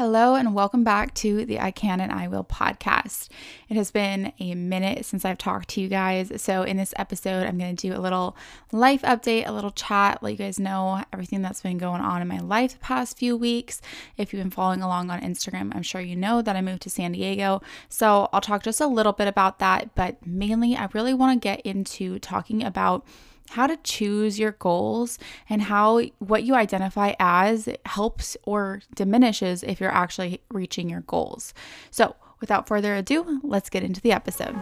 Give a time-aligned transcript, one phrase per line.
[0.00, 3.28] Hello, and welcome back to the I Can and I Will podcast.
[3.68, 6.32] It has been a minute since I've talked to you guys.
[6.40, 8.34] So, in this episode, I'm going to do a little
[8.72, 12.28] life update, a little chat, let you guys know everything that's been going on in
[12.28, 13.82] my life the past few weeks.
[14.16, 16.88] If you've been following along on Instagram, I'm sure you know that I moved to
[16.88, 17.60] San Diego.
[17.90, 21.46] So, I'll talk just a little bit about that, but mainly, I really want to
[21.46, 23.04] get into talking about
[23.50, 29.80] how to choose your goals and how what you identify as helps or diminishes if
[29.80, 31.52] you're actually reaching your goals.
[31.90, 34.54] So, without further ado, let's get into the episode.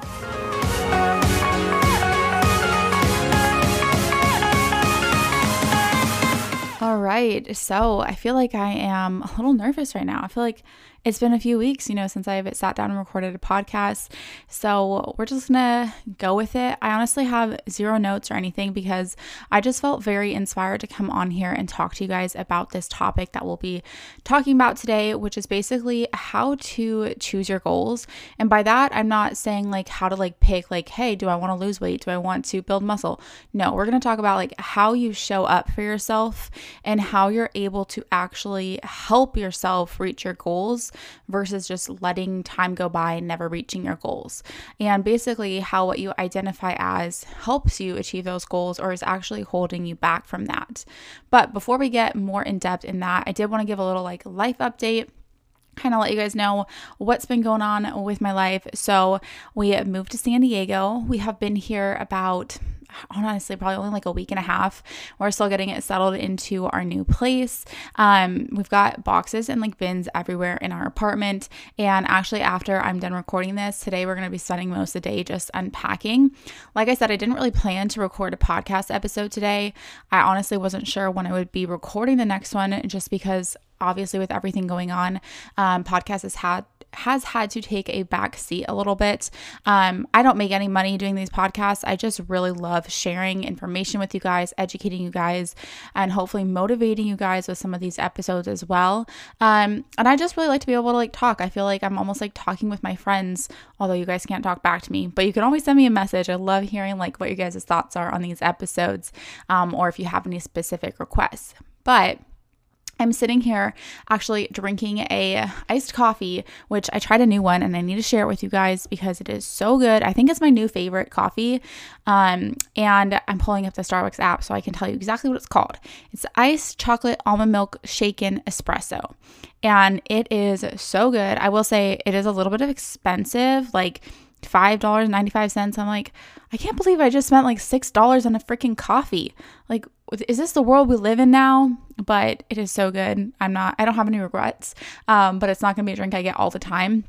[6.80, 7.54] All right.
[7.56, 10.22] So I feel like I am a little nervous right now.
[10.22, 10.62] I feel like
[11.08, 14.10] it's been a few weeks, you know, since I've sat down and recorded a podcast.
[14.46, 16.76] So we're just gonna go with it.
[16.82, 19.16] I honestly have zero notes or anything because
[19.50, 22.72] I just felt very inspired to come on here and talk to you guys about
[22.72, 23.82] this topic that we'll be
[24.22, 28.06] talking about today, which is basically how to choose your goals.
[28.38, 31.36] And by that, I'm not saying like how to like pick, like, hey, do I
[31.36, 32.04] wanna lose weight?
[32.04, 33.18] Do I want to build muscle?
[33.54, 36.50] No, we're gonna talk about like how you show up for yourself
[36.84, 40.92] and how you're able to actually help yourself reach your goals
[41.28, 44.42] versus just letting time go by and never reaching your goals.
[44.80, 49.42] And basically, how what you identify as helps you achieve those goals or is actually
[49.42, 50.84] holding you back from that.
[51.30, 53.86] But before we get more in depth in that, I did want to give a
[53.86, 55.08] little like life update
[55.76, 56.66] kind of let you guys know
[56.98, 58.66] what's been going on with my life.
[58.74, 59.20] So,
[59.54, 61.04] we moved to San Diego.
[61.06, 62.58] We have been here about
[63.10, 64.82] honestly probably only like a week and a half.
[65.18, 67.64] We're still getting it settled into our new place.
[67.96, 71.48] Um, we've got boxes and like bins everywhere in our apartment.
[71.78, 75.02] And actually, after I'm done recording this today, we're going to be spending most of
[75.02, 76.32] the day just unpacking.
[76.74, 79.74] Like I said, I didn't really plan to record a podcast episode today.
[80.10, 84.18] I honestly wasn't sure when I would be recording the next one just because obviously
[84.18, 85.20] with everything going on
[85.56, 89.30] um, podcast has had has had to take a back seat a little bit.
[89.66, 91.84] Um, I don't make any money doing these podcasts.
[91.86, 95.54] I just really love sharing information with you guys, educating you guys,
[95.94, 99.06] and hopefully motivating you guys with some of these episodes as well.
[99.40, 101.40] Um, and I just really like to be able to like talk.
[101.40, 104.62] I feel like I'm almost like talking with my friends, although you guys can't talk
[104.62, 106.30] back to me, but you can always send me a message.
[106.30, 109.12] I love hearing like what your guys' thoughts are on these episodes,
[109.48, 111.54] um, or if you have any specific requests.
[111.84, 112.18] But
[112.98, 113.74] I'm sitting here
[114.08, 118.02] actually drinking a iced coffee, which I tried a new one and I need to
[118.02, 120.02] share it with you guys because it is so good.
[120.02, 121.62] I think it's my new favorite coffee.
[122.06, 125.36] Um, and I'm pulling up the Starbucks app so I can tell you exactly what
[125.36, 125.78] it's called.
[126.12, 129.14] It's iced chocolate almond milk shaken espresso.
[129.62, 131.38] And it is so good.
[131.38, 134.02] I will say it is a little bit of expensive, like
[134.42, 135.78] $5.95.
[135.78, 136.12] I'm like,
[136.52, 139.34] I can't believe I just spent like $6 on a freaking coffee.
[139.68, 139.86] Like,
[140.26, 141.76] is this the world we live in now?
[141.96, 143.32] But it is so good.
[143.40, 144.74] I'm not, I don't have any regrets.
[145.06, 147.04] Um, but it's not to be a drink I get all the time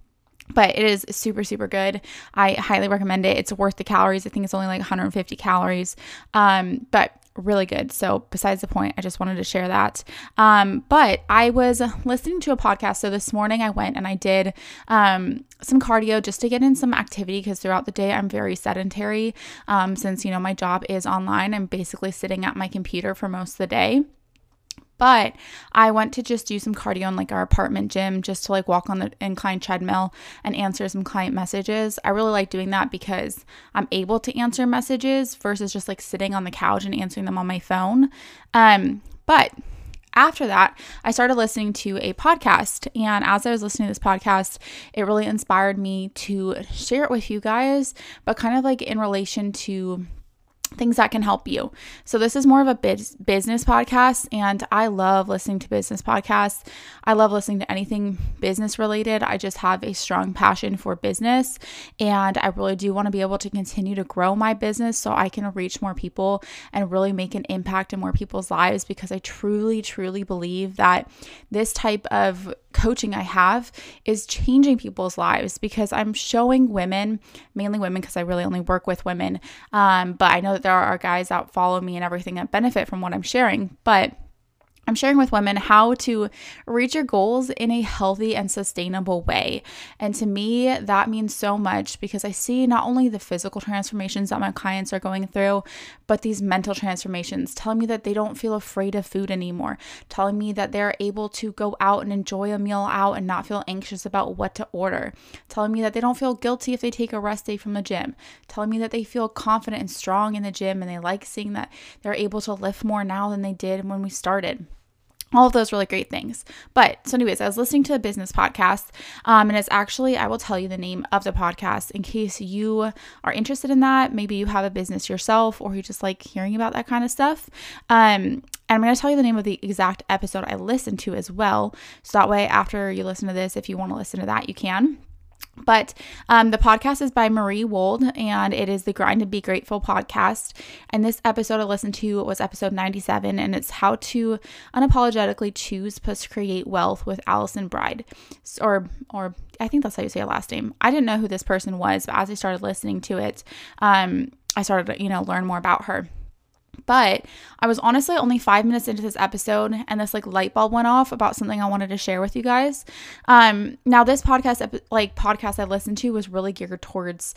[0.52, 2.02] but it is super super good
[2.34, 5.96] i highly recommend it it's worth the calories i think it's only like 150 calories
[6.34, 7.92] um, but really good.
[7.92, 10.04] So, besides the point, I just wanted to share that.
[10.38, 12.98] Um, but I was listening to a podcast.
[12.98, 14.54] So, this morning I went and I did
[14.88, 18.56] um, some cardio just to get in some activity because throughout the day I'm very
[18.56, 19.34] sedentary.
[19.68, 23.28] Um, since, you know, my job is online, I'm basically sitting at my computer for
[23.28, 24.04] most of the day.
[25.00, 25.36] But
[25.72, 28.68] I went to just do some cardio in like our apartment gym just to like
[28.68, 31.98] walk on the incline treadmill and answer some client messages.
[32.04, 36.36] I really like doing that because I'm able to answer messages versus just like sitting
[36.36, 38.10] on the couch and answering them on my phone.
[38.54, 39.52] Um, but
[40.16, 42.88] after that, I started listening to a podcast.
[43.00, 44.58] And as I was listening to this podcast,
[44.94, 47.94] it really inspired me to share it with you guys,
[48.26, 50.08] but kind of like in relation to
[50.76, 51.72] things that can help you.
[52.06, 56.02] So this is more of a biz- business podcast and I love listening to business
[56.02, 56.64] podcasts.
[57.04, 59.24] I love listening to anything business related.
[59.24, 61.58] I just have a strong passion for business
[62.00, 65.12] and I really do want to be able to continue to grow my business so
[65.12, 69.12] I can reach more people and really make an impact in more people's lives because
[69.12, 71.10] I truly truly believe that
[71.50, 73.72] this type of coaching I have
[74.06, 77.20] is changing people's lives because I'm showing women,
[77.56, 79.40] mainly women, because I really only work with women.
[79.74, 82.88] Um, but I know that there are guys that follow me and everything that benefit
[82.88, 83.78] from what I'm sharing.
[83.84, 84.14] But
[84.90, 86.32] I'm sharing with women how to
[86.66, 89.62] reach your goals in a healthy and sustainable way.
[90.00, 94.32] And to me, that means so much because I see not only the physical transformations
[94.32, 95.64] that my clients are going through,
[96.08, 99.78] but these mental transformations, telling me that they don't feel afraid of food anymore,
[100.10, 103.46] telling me that they're able to go out and enjoy a meal out and not
[103.46, 105.14] feel anxious about what to order,
[105.50, 107.84] telling me that they don't feel guilty if they take a rest day from the
[107.84, 108.16] gym,
[108.48, 111.54] telling me that they feel confident and strong in the gym and they like seeing
[111.54, 111.72] that
[112.02, 114.66] they're able to lift more now than they did when we started
[115.34, 116.46] all of those really great things.
[116.74, 118.88] But so, anyways, I was listening to a business podcast,
[119.26, 122.42] um, and it's actually I will tell you the name of the podcast in case
[122.42, 122.92] you
[123.24, 124.14] are interested in that.
[124.14, 127.12] Maybe you have a business yourself, or you just like hearing about that kind of
[127.12, 127.50] stuff.
[127.90, 131.00] Um, and I'm going to tell you the name of the exact episode I listened
[131.00, 131.74] to as well.
[132.04, 134.48] So that way, after you listen to this, if you want to listen to that,
[134.48, 135.00] you can.
[135.66, 135.94] But
[136.30, 139.82] um, the podcast is by Marie Wold, and it is the Grind and Be Grateful
[139.82, 140.54] podcast.
[140.90, 144.40] And this episode I listened to was episode 97, and it's how to
[144.74, 148.06] unapologetically choose plus create wealth with Allison Bride,
[148.62, 150.74] or or I think that's how you say her last name.
[150.82, 153.44] I didn't know who this person was, but as I started listening to it,
[153.80, 156.08] um, I started to you know learn more about her.
[156.86, 157.26] But
[157.60, 160.88] I was honestly only five minutes into this episode, and this like light bulb went
[160.88, 162.86] off about something I wanted to share with you guys.
[163.28, 167.36] Um, now this podcast, like podcast I listened to, was really geared towards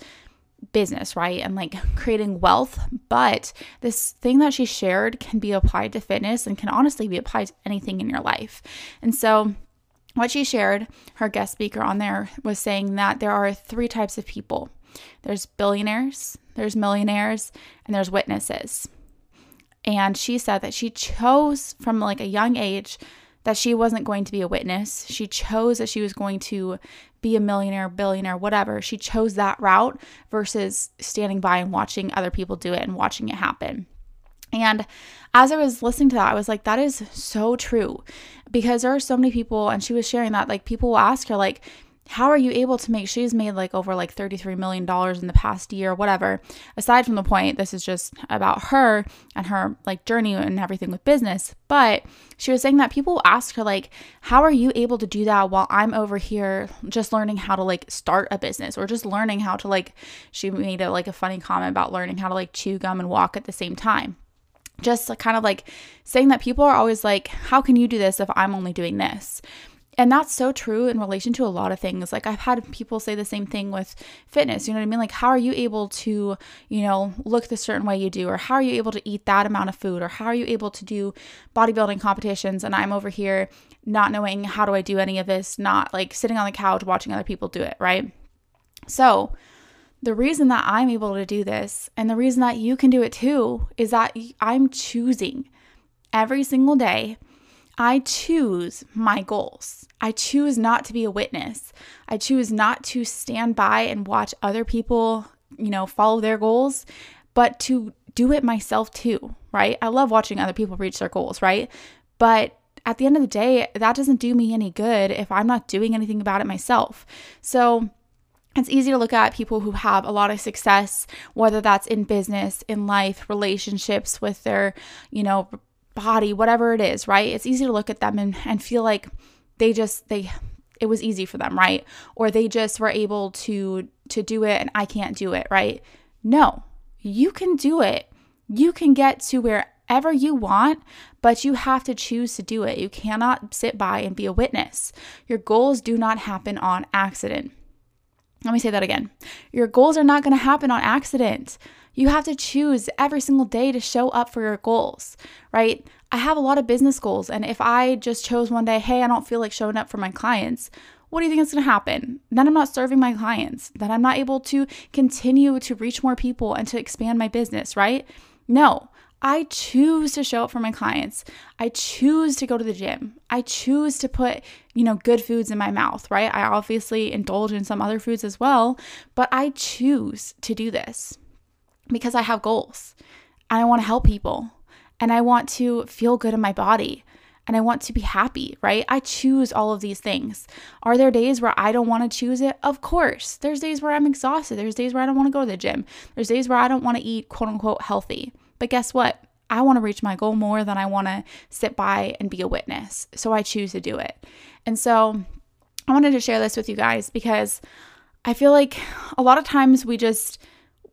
[0.73, 1.41] business, right?
[1.41, 2.79] And like creating wealth.
[3.09, 7.17] But this thing that she shared can be applied to fitness and can honestly be
[7.17, 8.62] applied to anything in your life.
[9.00, 9.55] And so,
[10.15, 14.19] what she shared, her guest speaker on there was saying that there are three types
[14.19, 14.71] of people
[15.23, 17.50] there's billionaires, there's millionaires,
[17.87, 18.89] and there's witnesses.
[19.84, 22.99] And she said that she chose from like a young age
[23.44, 25.06] that she wasn't going to be a witness.
[25.08, 26.79] She chose that she was going to
[27.20, 28.81] be a millionaire, billionaire, whatever.
[28.81, 30.00] She chose that route
[30.31, 33.87] versus standing by and watching other people do it and watching it happen.
[34.52, 34.87] And
[35.32, 38.05] as I was listening to that, I was like, that is so true
[38.50, 41.29] because there are so many people, and she was sharing that, like, people will ask
[41.29, 41.62] her, like,
[42.08, 45.28] how are you able to make she's made like over like 33 million dollars in
[45.28, 46.40] the past year whatever.
[46.76, 49.04] Aside from the point this is just about her
[49.34, 51.54] and her like journey and everything with business.
[51.69, 52.02] But
[52.37, 53.90] she was saying that people ask her like
[54.22, 57.62] how are you able to do that while i'm over here just learning how to
[57.62, 59.94] like start a business or just learning how to like
[60.31, 63.08] she made a like a funny comment about learning how to like chew gum and
[63.08, 64.16] walk at the same time.
[64.81, 65.69] Just kind of like
[66.02, 68.96] saying that people are always like how can you do this if i'm only doing
[68.96, 69.40] this
[69.99, 72.12] and that's so true in relation to a lot of things.
[72.12, 73.94] Like I've had people say the same thing with
[74.27, 74.67] fitness.
[74.67, 74.99] You know what I mean?
[74.99, 76.37] Like how are you able to,
[76.69, 79.27] you know, look the certain way you do or how are you able to eat
[79.27, 81.12] that amount of food or how are you able to do
[81.55, 83.50] bodybuilding competitions and I'm over here
[83.85, 86.85] not knowing how do I do any of this, not like sitting on the couch
[86.85, 88.11] watching other people do it, right?
[88.89, 89.35] So,
[90.05, 93.03] the reason that I'm able to do this and the reason that you can do
[93.03, 95.49] it too is that I'm choosing
[96.12, 97.19] every single day
[97.78, 99.86] I choose my goals.
[100.00, 101.72] I choose not to be a witness.
[102.08, 105.26] I choose not to stand by and watch other people,
[105.56, 106.84] you know, follow their goals,
[107.34, 109.78] but to do it myself too, right?
[109.80, 111.70] I love watching other people reach their goals, right?
[112.19, 115.46] But at the end of the day, that doesn't do me any good if I'm
[115.46, 117.06] not doing anything about it myself.
[117.40, 117.90] So,
[118.54, 122.04] it's easy to look at people who have a lot of success, whether that's in
[122.04, 124.74] business, in life, relationships with their,
[125.10, 125.48] you know,
[125.94, 127.29] body, whatever it is, right?
[127.29, 129.09] It's easy to look at them and, and feel like
[129.59, 130.31] they just they
[130.81, 131.85] it was easy for them, right?
[132.17, 135.83] Or they just were able to to do it and I can't do it, right?
[136.25, 136.65] No.
[136.99, 138.11] You can do it.
[138.49, 140.83] You can get to wherever you want,
[141.21, 142.79] but you have to choose to do it.
[142.79, 144.93] You cannot sit by and be a witness.
[145.27, 147.53] Your goals do not happen on accident.
[148.44, 149.11] Let me say that again.
[149.53, 151.59] Your goals are not going to happen on accident.
[151.94, 155.17] You have to choose every single day to show up for your goals,
[155.53, 155.87] right?
[156.11, 159.03] I have a lot of business goals, and if I just chose one day, hey,
[159.03, 160.71] I don't feel like showing up for my clients,
[161.11, 162.21] what do you think is going to happen?
[162.31, 163.70] Then I'm not serving my clients.
[163.77, 167.77] Then I'm not able to continue to reach more people and to expand my business,
[167.77, 168.06] right?
[168.49, 168.89] No,
[169.20, 171.25] I choose to show up for my clients.
[171.58, 173.15] I choose to go to the gym.
[173.29, 174.43] I choose to put,
[174.75, 176.34] you know, good foods in my mouth, right?
[176.34, 178.79] I obviously indulge in some other foods as well,
[179.15, 181.19] but I choose to do this
[181.89, 182.94] because I have goals
[183.51, 184.51] and I want to help people
[185.01, 187.05] and I want to feel good in my body
[187.46, 188.84] and I want to be happy, right?
[188.89, 190.46] I choose all of these things.
[190.84, 192.56] Are there days where I don't want to choose it?
[192.62, 193.36] Of course.
[193.36, 194.56] There's days where I'm exhausted.
[194.56, 195.84] There's days where I don't want to go to the gym.
[196.15, 198.32] There's days where I don't want to eat quote unquote healthy.
[198.58, 199.24] But guess what?
[199.51, 202.41] I want to reach my goal more than I want to sit by and be
[202.41, 203.08] a witness.
[203.15, 204.17] So I choose to do it.
[204.65, 205.22] And so
[205.89, 207.60] I wanted to share this with you guys because
[208.24, 208.81] I feel like
[209.19, 210.39] a lot of times we just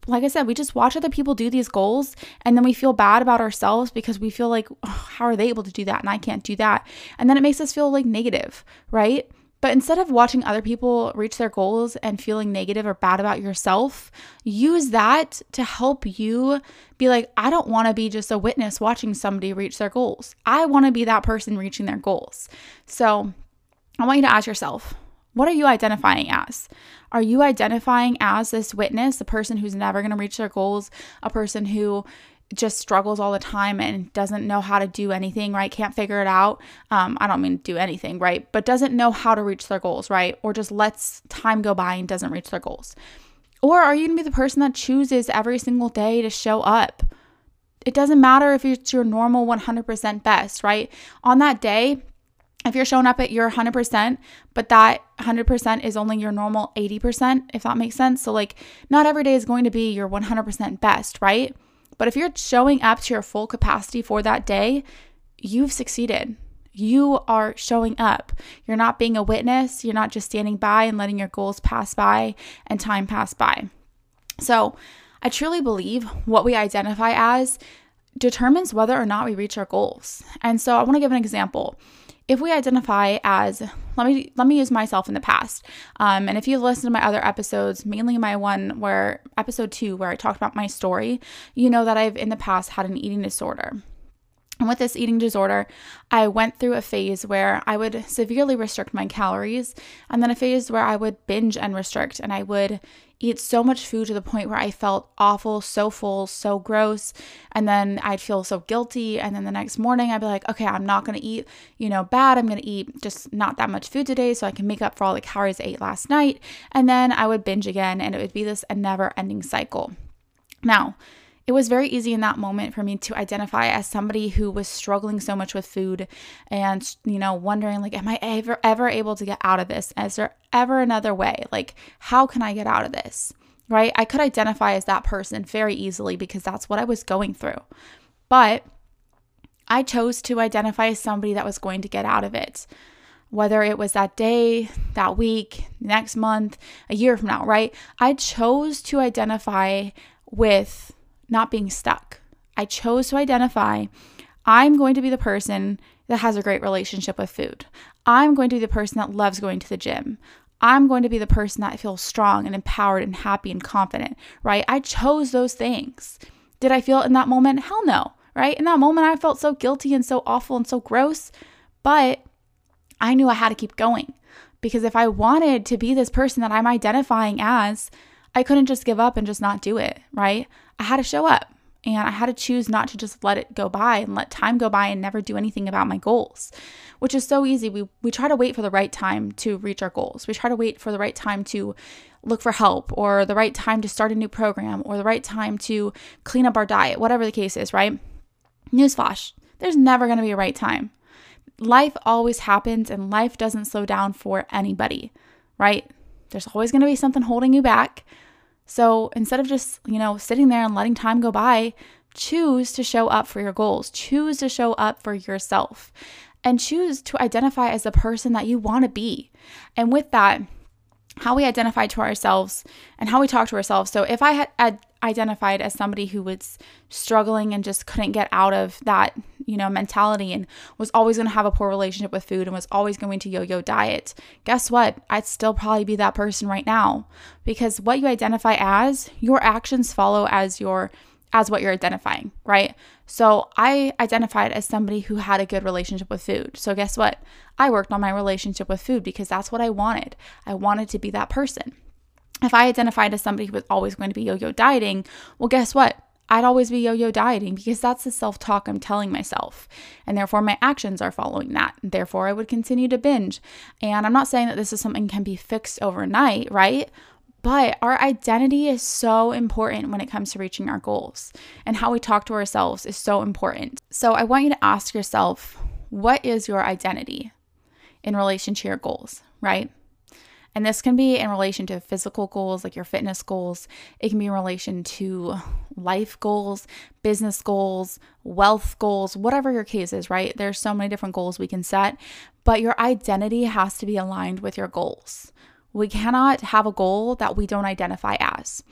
[0.10, 2.94] like I said, we just watch other people do these goals and then we feel
[2.94, 6.02] bad about ourselves because we feel like, oh, how are they able to do that
[6.02, 6.88] and I can't do that?
[7.18, 9.30] And then it makes us feel like negative, right?
[9.62, 13.42] But instead of watching other people reach their goals and feeling negative or bad about
[13.42, 14.10] yourself,
[14.44, 16.62] use that to help you
[16.98, 20.34] be like, I don't want to be just a witness watching somebody reach their goals.
[20.46, 22.48] I want to be that person reaching their goals.
[22.86, 23.34] So
[24.00, 24.94] I want you to ask yourself,
[25.34, 26.68] what are you identifying as?
[27.12, 30.92] Are you identifying as this witness, the person who's never going to reach their goals,
[31.24, 32.06] a person who
[32.54, 35.72] just struggles all the time and doesn't know how to do anything, right?
[35.72, 36.62] Can't figure it out.
[36.90, 38.52] Um, I don't mean do anything, right?
[38.52, 40.38] But doesn't know how to reach their goals, right?
[40.42, 42.96] Or just lets time go by and doesn't reach their goals.
[43.62, 46.62] Or are you going to be the person that chooses every single day to show
[46.62, 47.04] up?
[47.86, 50.92] It doesn't matter if it's your normal 100% best, right?
[51.24, 52.02] On that day,
[52.66, 54.18] if you're showing up at your 100%,
[54.54, 58.22] but that 100% is only your normal 80%, if that makes sense.
[58.22, 58.56] So, like,
[58.90, 61.56] not every day is going to be your 100% best, right?
[61.98, 64.84] But if you're showing up to your full capacity for that day,
[65.38, 66.36] you've succeeded.
[66.74, 68.34] You are showing up.
[68.66, 69.84] You're not being a witness.
[69.86, 72.36] You're not just standing by and letting your goals pass by
[72.68, 73.70] and time pass by.
[74.40, 74.76] So,
[75.22, 77.58] I truly believe what we identify as
[78.18, 80.24] determines whether or not we reach our goals.
[80.42, 81.78] And so, I want to give an example
[82.30, 83.62] if we identify as
[83.98, 85.66] let me let me use myself in the past.
[86.00, 89.98] Um, and if you listen to my other episodes mainly my one where episode two
[89.98, 91.20] where i talked about my story
[91.56, 93.82] you know that i've in the past had an eating disorder
[94.60, 95.68] and with this eating disorder,
[96.12, 99.74] I went through a phase where I would severely restrict my calories,
[100.10, 102.82] and then a phase where I would binge and restrict, and I would
[103.22, 107.14] eat so much food to the point where I felt awful, so full, so gross,
[107.52, 110.66] and then I'd feel so guilty, and then the next morning I'd be like, okay,
[110.66, 111.46] I'm not gonna eat,
[111.78, 112.38] you know, bad.
[112.38, 115.04] I'm gonna eat just not that much food today, so I can make up for
[115.04, 118.20] all the calories I ate last night, and then I would binge again, and it
[118.20, 119.94] would be this a never-ending cycle.
[120.64, 120.96] Now,
[121.50, 124.68] it was very easy in that moment for me to identify as somebody who was
[124.68, 126.08] struggling so much with food
[126.50, 129.92] and you know wondering like am i ever ever able to get out of this?
[129.98, 131.46] Is there ever another way?
[131.52, 133.34] Like how can i get out of this?
[133.68, 133.92] Right?
[133.96, 137.64] I could identify as that person very easily because that's what i was going through.
[138.30, 138.64] But
[139.68, 142.68] i chose to identify as somebody that was going to get out of it
[143.32, 146.58] whether it was that day, that week, next month,
[146.90, 147.74] a year from now, right?
[148.00, 149.90] I chose to identify
[150.32, 150.94] with
[151.30, 152.20] not being stuck.
[152.58, 153.86] I chose to identify
[154.46, 157.66] I'm going to be the person that has a great relationship with food.
[158.06, 160.18] I'm going to be the person that loves going to the gym.
[160.62, 164.18] I'm going to be the person that feels strong and empowered and happy and confident,
[164.44, 164.66] right?
[164.68, 166.20] I chose those things.
[166.60, 167.62] Did I feel it in that moment?
[167.62, 168.58] Hell no, right?
[168.58, 171.32] In that moment, I felt so guilty and so awful and so gross,
[171.84, 172.22] but
[173.00, 174.14] I knew I had to keep going
[174.62, 177.90] because if I wanted to be this person that I'm identifying as,
[178.36, 180.48] I couldn't just give up and just not do it, right?
[180.78, 183.56] I had to show up and I had to choose not to just let it
[183.56, 186.52] go by and let time go by and never do anything about my goals,
[187.00, 187.70] which is so easy.
[187.70, 190.28] We we try to wait for the right time to reach our goals.
[190.28, 191.76] We try to wait for the right time to
[192.24, 195.24] look for help or the right time to start a new program or the right
[195.24, 195.94] time to
[196.26, 197.98] clean up our diet, whatever the case is, right?
[198.74, 200.92] Newsflash, there's never going to be a right time.
[201.60, 205.12] Life always happens and life doesn't slow down for anybody,
[205.58, 205.90] right?
[206.30, 208.06] There's always going to be something holding you back.
[208.66, 211.74] So instead of just, you know, sitting there and letting time go by,
[212.14, 215.92] choose to show up for your goals, choose to show up for yourself,
[216.44, 219.32] and choose to identify as the person that you want to be.
[219.76, 220.42] And with that,
[221.18, 222.64] how we identify to ourselves
[222.98, 223.92] and how we talk to ourselves.
[223.92, 226.58] So if I had identified as somebody who was
[226.90, 229.14] struggling and just couldn't get out of that,
[229.46, 230.46] you know, mentality and
[230.78, 233.30] was always going to have a poor relationship with food and was always going to
[233.30, 234.14] yo-yo diet,
[234.44, 234.98] guess what?
[235.10, 237.08] I'd still probably be that person right now
[237.44, 240.92] because what you identify as, your actions follow as your
[241.32, 242.76] as what you're identifying, right?
[243.06, 246.58] So I identified as somebody who had a good relationship with food.
[246.58, 247.22] So guess what?
[247.58, 250.16] I worked on my relationship with food because that's what I wanted.
[250.46, 251.74] I wanted to be that person.
[252.42, 255.06] If I identified as somebody who was always going to be yo yo dieting,
[255.38, 255.98] well, guess what?
[256.30, 259.68] I'd always be yo yo dieting because that's the self talk I'm telling myself.
[260.06, 261.76] And therefore, my actions are following that.
[261.84, 263.42] Therefore, I would continue to binge.
[263.82, 266.90] And I'm not saying that this is something can be fixed overnight, right?
[267.42, 271.32] But our identity is so important when it comes to reaching our goals,
[271.66, 273.82] and how we talk to ourselves is so important.
[273.90, 275.58] So, I want you to ask yourself
[275.90, 277.32] what is your identity
[278.04, 279.72] in relation to your goals, right?
[280.56, 283.68] And this can be in relation to physical goals, like your fitness goals.
[284.00, 285.36] It can be in relation to
[285.76, 286.68] life goals,
[287.04, 290.36] business goals, wealth goals, whatever your case is, right?
[290.36, 291.98] There's so many different goals we can set,
[292.44, 295.32] but your identity has to be aligned with your goals.
[295.74, 298.64] We cannot have a goal that we don't identify as.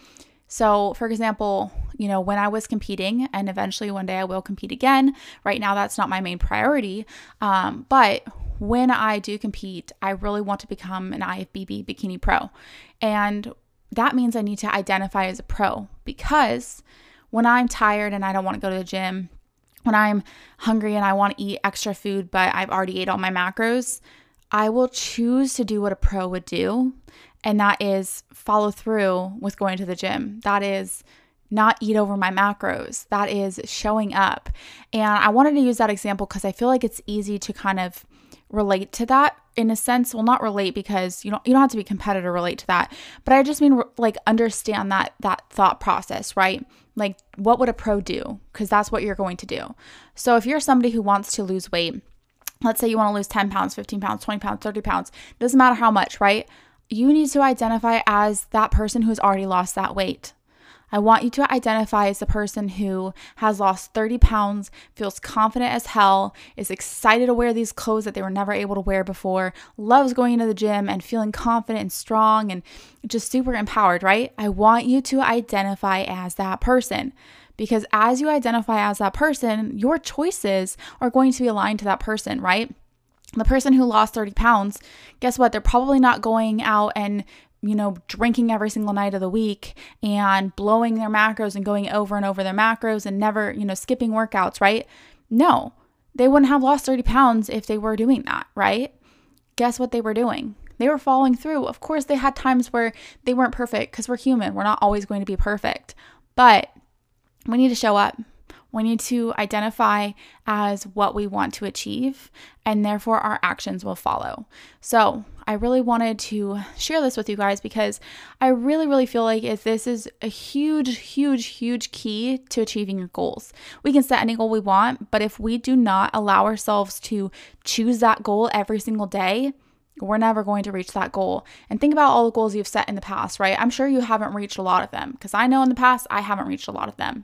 [0.48, 4.42] So, for example, you know, when I was competing, and eventually one day I will
[4.42, 7.06] compete again, right now that's not my main priority.
[7.42, 8.24] Um, but
[8.60, 12.50] when I do compete, I really want to become an IFBB bikini pro.
[13.02, 13.54] And
[13.92, 16.84] that means I need to identify as a pro because
[17.30, 19.30] when I'm tired and I don't want to go to the gym,
[19.84, 20.24] when I'm
[20.60, 24.02] hungry and I want to eat extra food, but I've already ate all my macros,
[24.52, 26.94] I will choose to do what a pro would do,
[27.44, 30.40] and that is follow through with going to the gym.
[30.44, 31.04] That is
[31.50, 33.08] not eat over my macros.
[33.10, 34.50] That is showing up.
[34.92, 37.80] And I wanted to use that example because I feel like it's easy to kind
[37.80, 38.06] of
[38.50, 41.72] relate to that in a sense well not relate because you don't you don't have
[41.72, 42.94] to be competitive relate to that
[43.26, 47.74] but i just mean like understand that that thought process right like what would a
[47.74, 49.76] pro do because that's what you're going to do
[50.16, 52.02] so if you're somebody who wants to lose weight
[52.64, 55.58] let's say you want to lose 10 pounds 15 pounds 20 pounds 30 pounds doesn't
[55.58, 56.48] matter how much right
[56.90, 60.34] you need to identify as that person who's already lost that weight
[60.92, 65.74] I want you to identify as the person who has lost 30 pounds, feels confident
[65.74, 69.04] as hell, is excited to wear these clothes that they were never able to wear
[69.04, 72.64] before, loves going into the gym and feeling confident and strong and
[73.06, 74.34] just super empowered, right?
[74.38, 77.14] I want you to identify as that person.
[77.58, 81.86] Because as you identify as that person, your choices are going to be aligned to
[81.86, 82.74] that person, right?
[83.36, 84.80] the person who lost 30 pounds,
[85.20, 85.52] guess what?
[85.52, 87.26] They're probably not going out and
[87.62, 91.90] you know, drinking every single night of the week and blowing their macros and going
[91.90, 94.86] over and over their macros and never, you know, skipping workouts, right?
[95.30, 95.74] No,
[96.14, 98.94] they wouldn't have lost 30 pounds if they were doing that, right?
[99.56, 100.56] Guess what they were doing?
[100.78, 101.66] They were following through.
[101.66, 104.54] Of course, they had times where they weren't perfect because we're human.
[104.54, 105.96] We're not always going to be perfect,
[106.36, 106.70] but
[107.48, 108.20] we need to show up.
[108.72, 110.12] We need to identify
[110.46, 112.30] as what we want to achieve,
[112.66, 114.46] and therefore our actions will follow.
[114.82, 118.02] So, I really wanted to share this with you guys because
[118.42, 123.00] I really, really feel like if this is a huge, huge, huge key to achieving
[123.00, 123.54] your goals.
[123.82, 127.32] We can set any goal we want, but if we do not allow ourselves to
[127.64, 129.54] choose that goal every single day,
[130.02, 131.46] we're never going to reach that goal.
[131.70, 133.60] And think about all the goals you've set in the past, right?
[133.60, 136.08] I'm sure you haven't reached a lot of them because I know in the past
[136.10, 137.24] I haven't reached a lot of them.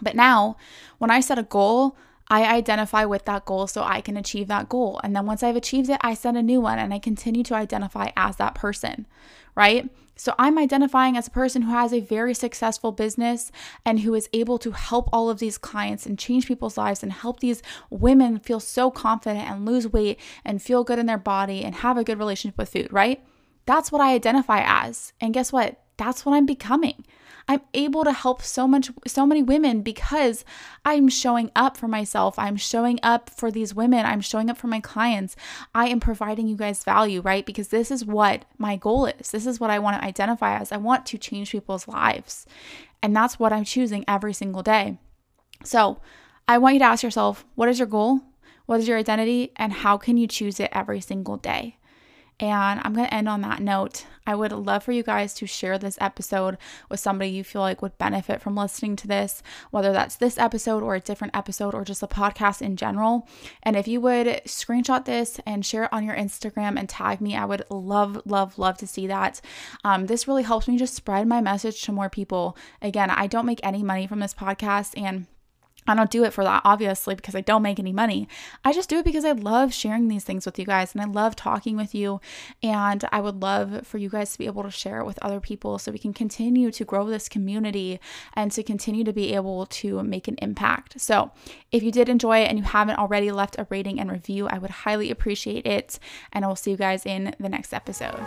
[0.00, 0.56] But now,
[0.98, 1.96] when I set a goal,
[2.28, 5.00] I identify with that goal so I can achieve that goal.
[5.04, 7.54] And then once I've achieved it, I set a new one and I continue to
[7.54, 9.06] identify as that person,
[9.54, 9.90] right?
[10.16, 13.50] So I'm identifying as a person who has a very successful business
[13.84, 17.12] and who is able to help all of these clients and change people's lives and
[17.12, 21.64] help these women feel so confident and lose weight and feel good in their body
[21.64, 23.24] and have a good relationship with food, right?
[23.66, 25.12] That's what I identify as.
[25.20, 25.80] And guess what?
[25.96, 27.04] That's what I'm becoming.
[27.48, 30.44] I'm able to help so much so many women because
[30.84, 32.38] I'm showing up for myself.
[32.38, 34.06] I'm showing up for these women.
[34.06, 35.36] I'm showing up for my clients.
[35.74, 37.44] I am providing you guys value, right?
[37.44, 39.30] Because this is what my goal is.
[39.30, 40.72] This is what I want to identify as.
[40.72, 42.46] I want to change people's lives.
[43.02, 44.98] And that's what I'm choosing every single day.
[45.62, 46.00] So,
[46.48, 48.20] I want you to ask yourself, what is your goal?
[48.66, 49.52] What is your identity?
[49.56, 51.78] And how can you choose it every single day?
[52.44, 54.04] And I'm going to end on that note.
[54.26, 56.58] I would love for you guys to share this episode
[56.90, 60.82] with somebody you feel like would benefit from listening to this, whether that's this episode
[60.82, 63.26] or a different episode or just a podcast in general.
[63.62, 67.34] And if you would screenshot this and share it on your Instagram and tag me,
[67.34, 69.40] I would love, love, love to see that.
[69.82, 72.58] Um, this really helps me just spread my message to more people.
[72.82, 75.26] Again, I don't make any money from this podcast and
[75.86, 78.28] I don't do it for that, obviously, because I don't make any money.
[78.64, 81.04] I just do it because I love sharing these things with you guys and I
[81.04, 82.20] love talking with you.
[82.62, 85.40] And I would love for you guys to be able to share it with other
[85.40, 88.00] people so we can continue to grow this community
[88.34, 91.00] and to continue to be able to make an impact.
[91.00, 91.32] So,
[91.70, 94.58] if you did enjoy it and you haven't already left a rating and review, I
[94.58, 95.98] would highly appreciate it.
[96.32, 98.20] And I will see you guys in the next episode.